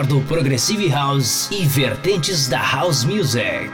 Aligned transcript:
Melhor 0.00 0.06
do 0.06 0.20
Progressive 0.22 0.88
House 0.88 1.48
e 1.50 1.66
vertentes 1.66 2.48
da 2.48 2.58
House 2.58 3.04
Music. 3.04 3.70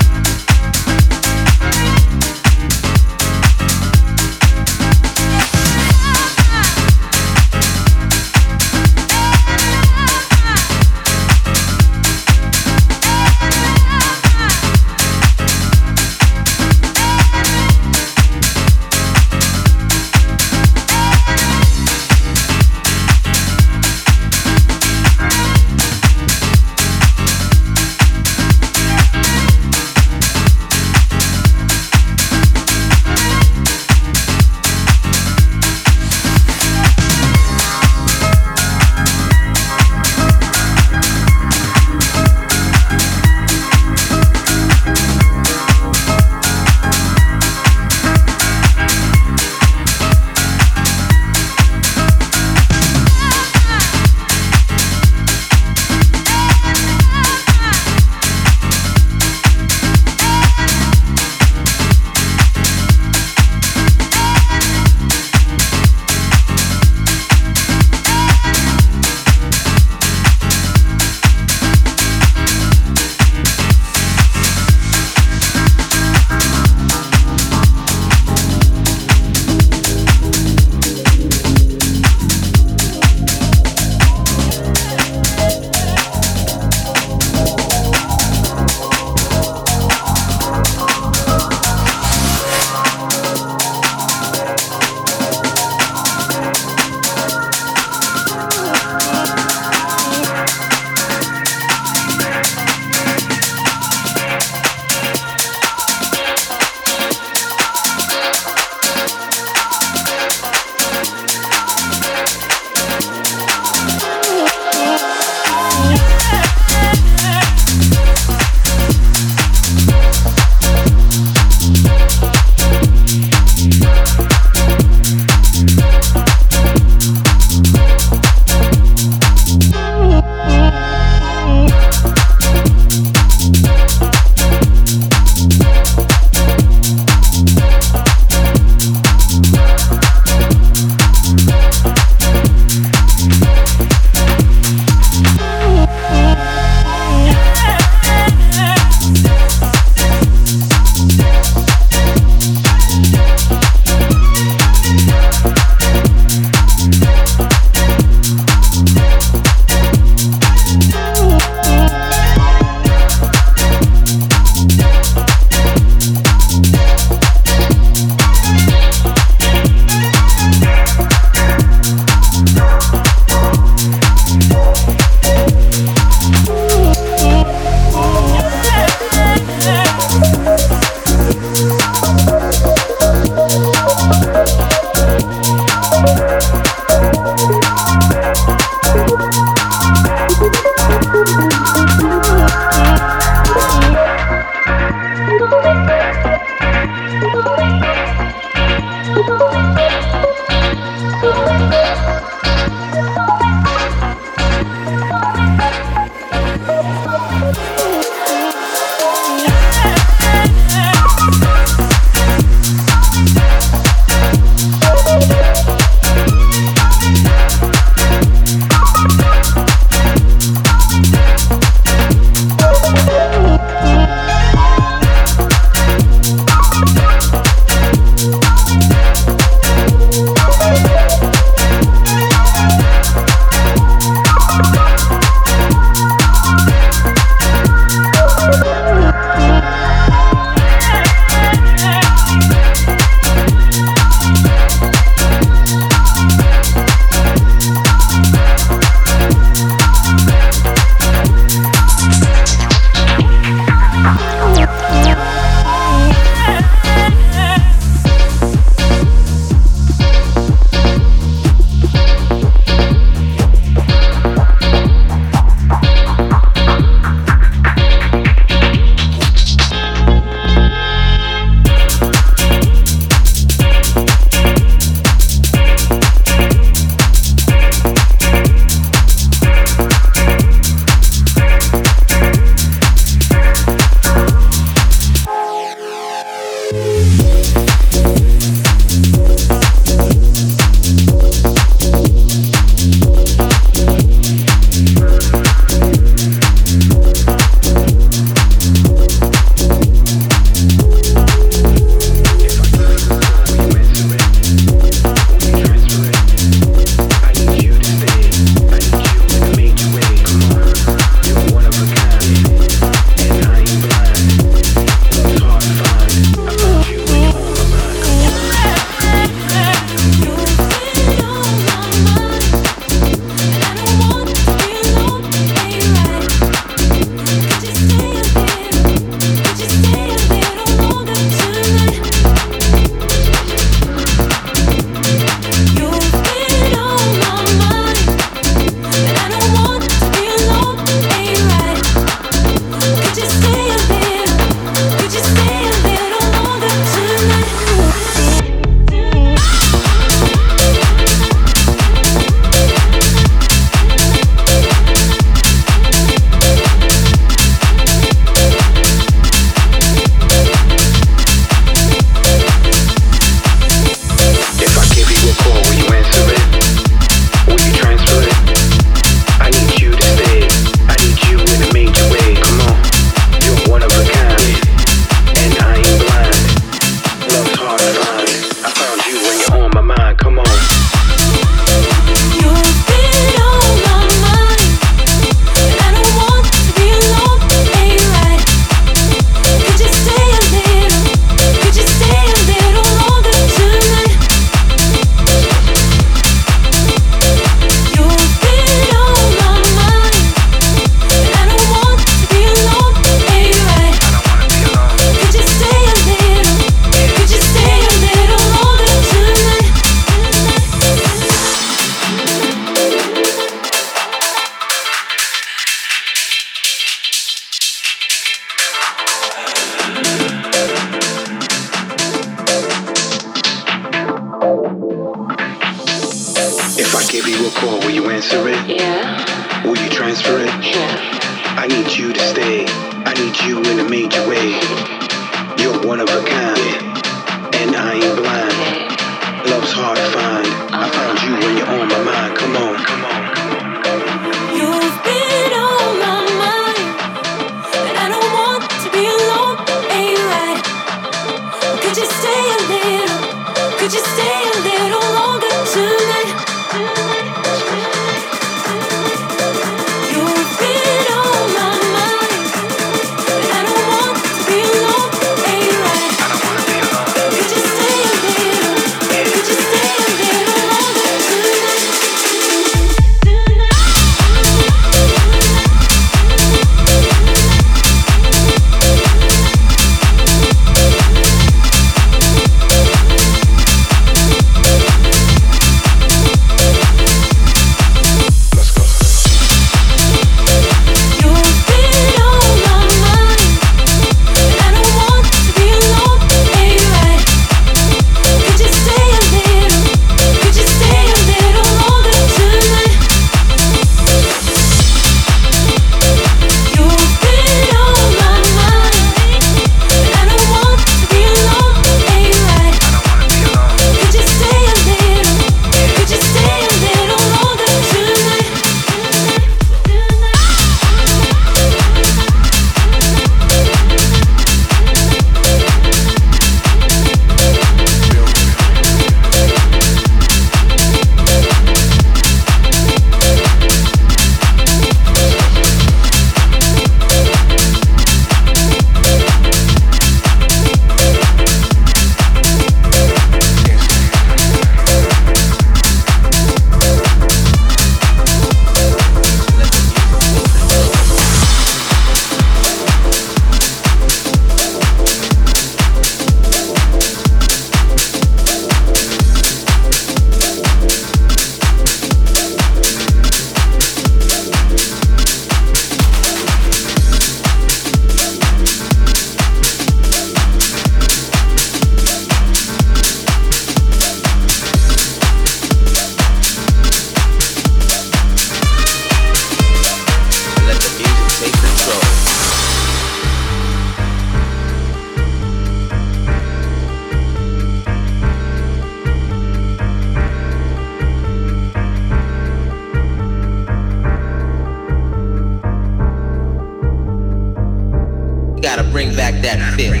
gotta 598.64 598.82
bring 598.82 599.14
back 599.14 599.34
that 599.42 599.74
feeling. 599.74 600.00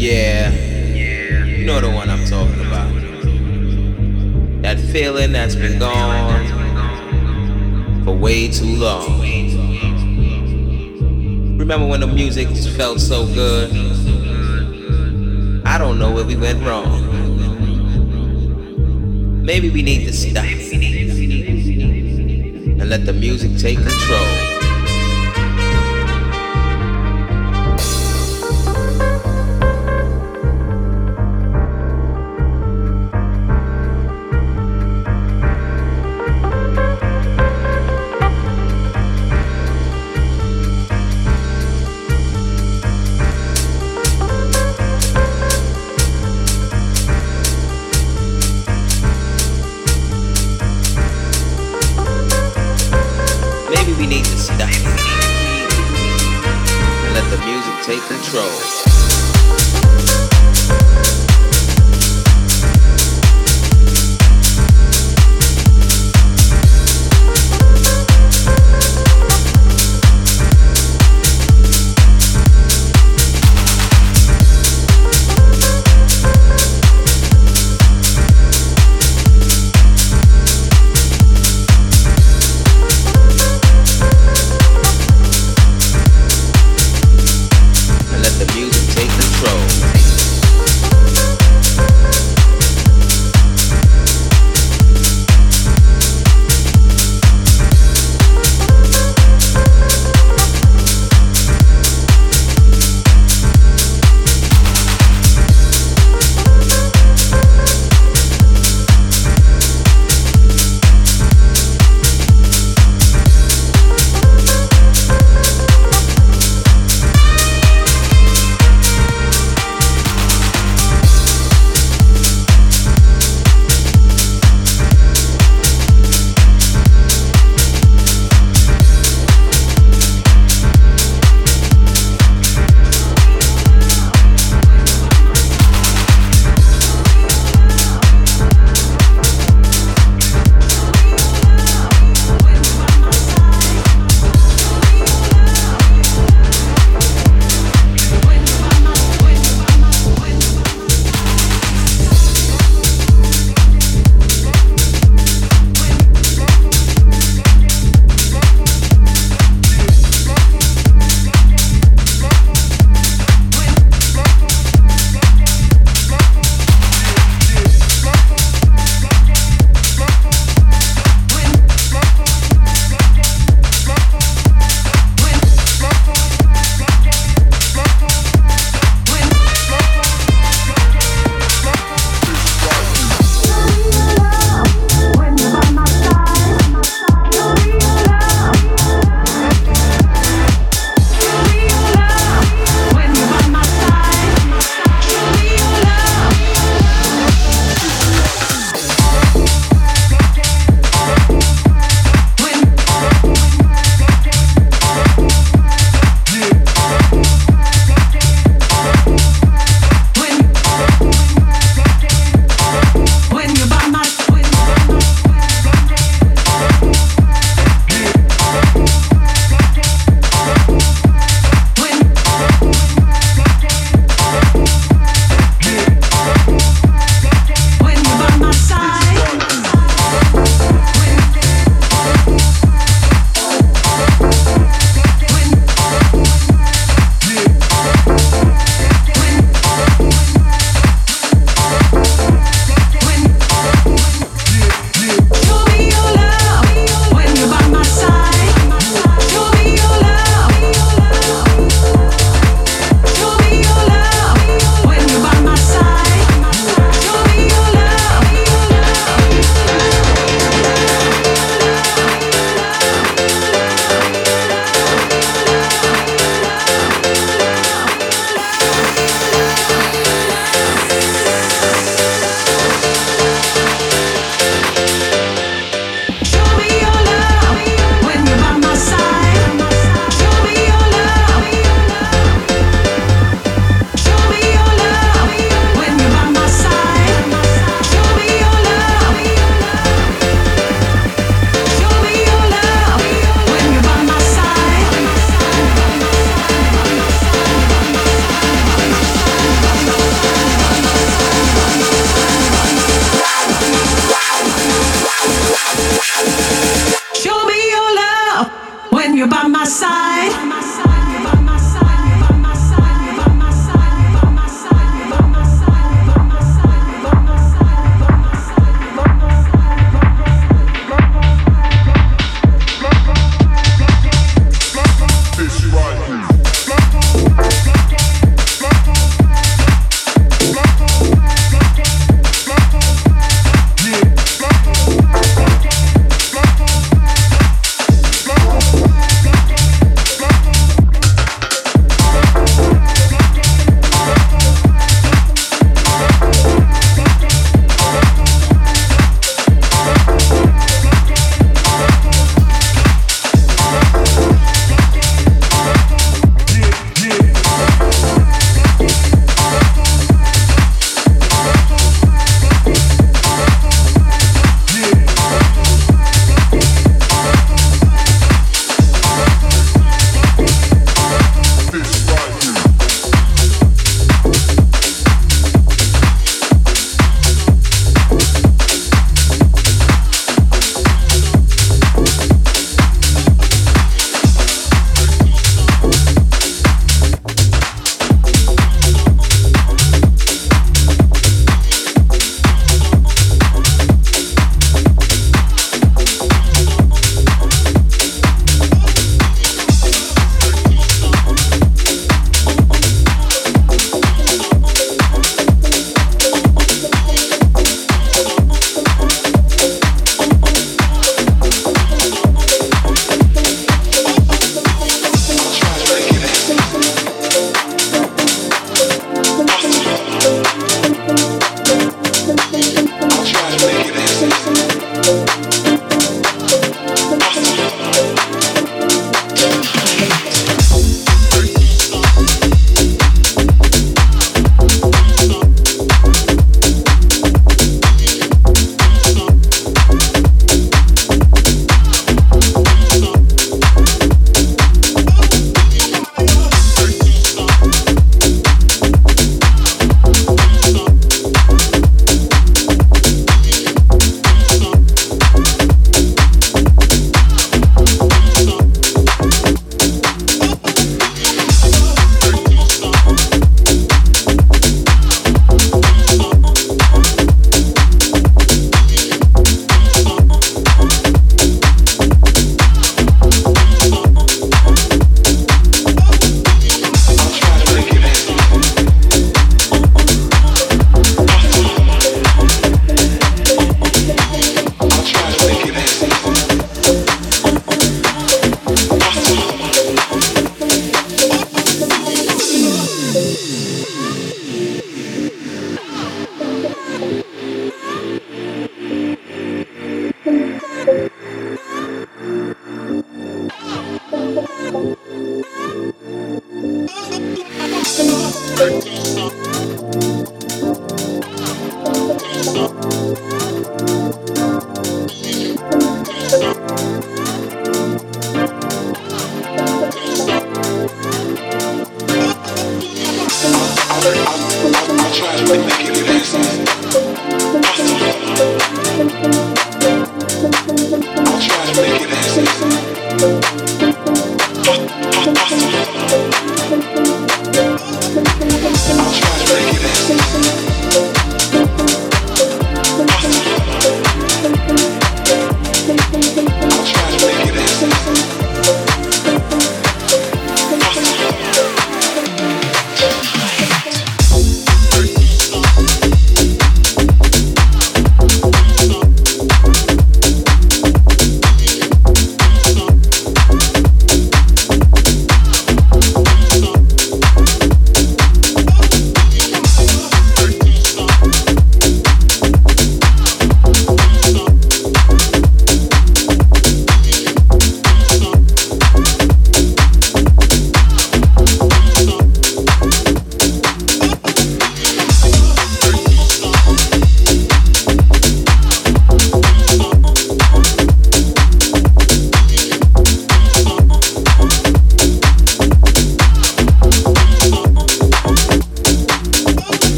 Yeah, 0.00 0.50
you 0.50 1.66
know 1.66 1.78
the 1.78 1.90
one 1.90 2.08
I'm 2.08 2.24
talking 2.24 2.58
about. 2.58 2.90
That 4.62 4.80
feeling 4.80 5.32
that's 5.32 5.54
been 5.54 5.78
gone 5.78 6.46
for 8.02 8.16
way 8.16 8.48
too 8.48 8.64
long. 8.76 9.20
Remember 11.58 11.86
when 11.86 12.00
the 12.00 12.06
music 12.06 12.48
felt 12.78 12.98
so 12.98 13.26
good? 13.26 13.72
I 15.66 15.76
don't 15.76 15.98
know 15.98 16.10
where 16.10 16.24
we 16.24 16.34
went 16.34 16.64
wrong. 16.64 17.04
Maybe 19.44 19.68
we 19.68 19.82
need 19.82 20.06
to 20.06 20.14
stop 20.14 20.46
and 22.80 22.88
let 22.88 23.04
the 23.04 23.12
music 23.12 23.58
take 23.58 23.76
control. 23.76 24.47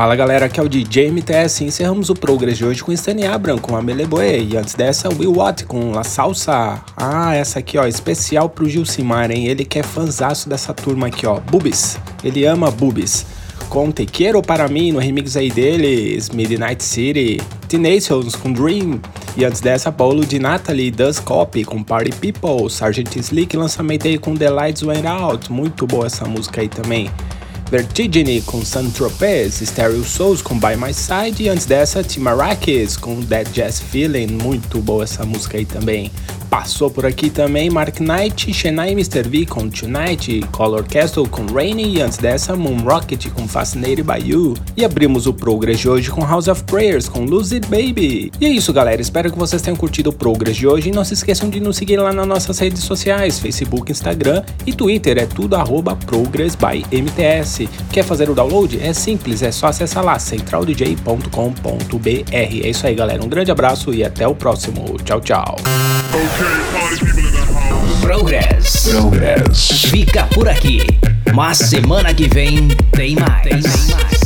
Fala 0.00 0.16
galera, 0.16 0.46
aqui 0.46 0.58
é 0.58 0.62
o 0.62 0.66
DJ 0.66 1.10
MTS 1.10 1.62
e 1.62 1.66
encerramos 1.66 2.08
o 2.08 2.14
Progress 2.14 2.56
de 2.56 2.64
hoje 2.64 2.82
com 2.82 2.90
Stanley 2.90 3.26
Abram 3.26 3.58
com 3.58 3.76
a 3.76 3.82
Meleboe 3.82 4.48
e 4.50 4.56
antes 4.56 4.72
dessa 4.72 5.10
Will 5.10 5.34
Watt 5.34 5.66
com 5.66 5.90
La 5.90 6.04
Salsa. 6.04 6.80
Ah, 6.96 7.34
essa 7.34 7.58
aqui 7.58 7.76
ó, 7.76 7.84
especial 7.86 8.48
pro 8.48 8.66
Gilcimar, 8.66 9.30
hein? 9.30 9.48
Ele 9.48 9.62
que 9.62 9.78
é 9.78 9.82
fanzaço 9.82 10.48
dessa 10.48 10.72
turma 10.72 11.08
aqui 11.08 11.26
ó, 11.26 11.38
Bubis. 11.38 11.98
Ele 12.24 12.46
ama 12.46 12.70
Bubis. 12.70 13.26
Com 13.68 13.92
Te 13.92 14.06
Quero 14.06 14.40
Para 14.40 14.68
Mim 14.68 14.90
no 14.90 14.98
remix 14.98 15.36
aí 15.36 15.50
deles, 15.50 16.30
Midnight 16.30 16.82
City, 16.82 17.38
Tenacious 17.68 18.34
com 18.34 18.50
Dream 18.54 18.98
e 19.36 19.44
antes 19.44 19.60
dessa 19.60 19.92
Paulo 19.92 20.24
de 20.24 20.38
Natalie 20.38 20.90
Does 20.90 21.20
Copy 21.20 21.62
com 21.62 21.82
Party 21.82 22.12
People, 22.12 22.70
Sargent 22.70 23.14
Slick 23.16 23.54
lançamento 23.54 24.08
aí 24.08 24.16
com 24.16 24.34
The 24.34 24.48
Lights 24.48 24.82
Went 24.82 25.04
Out, 25.04 25.52
muito 25.52 25.86
boa 25.86 26.06
essa 26.06 26.24
música 26.24 26.62
aí 26.62 26.70
também. 26.70 27.10
Vertigine 27.70 28.42
com 28.42 28.64
San 28.64 28.90
Tropez, 28.90 29.60
Stereo 29.60 30.02
Souls 30.02 30.42
com 30.42 30.58
By 30.58 30.76
My 30.76 30.92
Side 30.92 31.44
e 31.44 31.48
antes 31.48 31.66
dessa 31.66 32.02
Timarakis 32.02 32.96
com 32.96 33.20
Dead 33.20 33.46
Jazz 33.52 33.78
Feeling, 33.78 34.26
muito 34.26 34.80
boa 34.80 35.04
essa 35.04 35.24
música 35.24 35.56
aí 35.56 35.64
também. 35.64 36.10
Passou 36.50 36.90
por 36.90 37.06
aqui 37.06 37.30
também 37.30 37.70
Mark 37.70 38.00
Knight, 38.00 38.52
Chennai 38.52 38.90
Mr. 38.90 39.22
V 39.22 39.46
com 39.46 39.68
Tonight, 39.68 40.40
Color 40.50 40.82
Castle 40.82 41.28
com 41.28 41.46
Rainy 41.46 41.98
e 41.98 42.02
antes 42.02 42.18
dessa 42.18 42.56
Moon 42.56 42.78
Rocket 42.78 43.28
com 43.28 43.46
Fascinated 43.46 44.02
by 44.02 44.28
You. 44.28 44.54
E 44.76 44.84
abrimos 44.84 45.28
o 45.28 45.32
Progress 45.32 45.78
de 45.78 45.88
hoje 45.88 46.10
com 46.10 46.26
House 46.26 46.48
of 46.48 46.64
Prayers 46.64 47.08
com 47.08 47.20
It 47.20 47.68
Baby. 47.68 48.32
E 48.40 48.46
é 48.46 48.48
isso 48.48 48.72
galera, 48.72 49.00
espero 49.00 49.30
que 49.30 49.38
vocês 49.38 49.62
tenham 49.62 49.76
curtido 49.76 50.10
o 50.10 50.12
Progress 50.12 50.56
de 50.56 50.66
hoje 50.66 50.88
e 50.88 50.92
não 50.92 51.04
se 51.04 51.14
esqueçam 51.14 51.48
de 51.48 51.60
nos 51.60 51.76
seguir 51.76 51.98
lá 51.98 52.12
nas 52.12 52.26
nossas 52.26 52.58
redes 52.58 52.82
sociais, 52.82 53.38
Facebook, 53.38 53.92
Instagram 53.92 54.42
e 54.66 54.72
Twitter, 54.72 55.18
é 55.18 55.26
tudo 55.26 55.54
arroba 55.54 55.94
Progress 55.94 56.56
by 56.56 56.84
MTS. 56.90 57.59
Quer 57.92 58.04
fazer 58.04 58.30
o 58.30 58.34
download? 58.34 58.80
É 58.80 58.92
simples, 58.92 59.42
é 59.42 59.50
só 59.50 59.68
acessar 59.68 60.04
lá 60.04 60.18
centraldj.com.br. 60.18 62.32
É 62.32 62.68
isso 62.68 62.86
aí 62.86 62.94
galera, 62.94 63.24
um 63.24 63.28
grande 63.28 63.50
abraço 63.50 63.92
e 63.92 64.04
até 64.04 64.26
o 64.26 64.34
próximo. 64.34 64.96
Tchau, 65.04 65.20
tchau. 65.20 65.56
Progress. 68.00 68.88
Progress. 68.88 69.88
Fica 69.88 70.26
por 70.26 70.48
aqui. 70.48 70.80
Mas 71.34 71.58
semana 71.58 72.12
que 72.12 72.28
vem 72.28 72.68
tem 72.92 73.14
mais. 73.14 73.42
Tem 73.42 73.60
mais. 73.94 74.19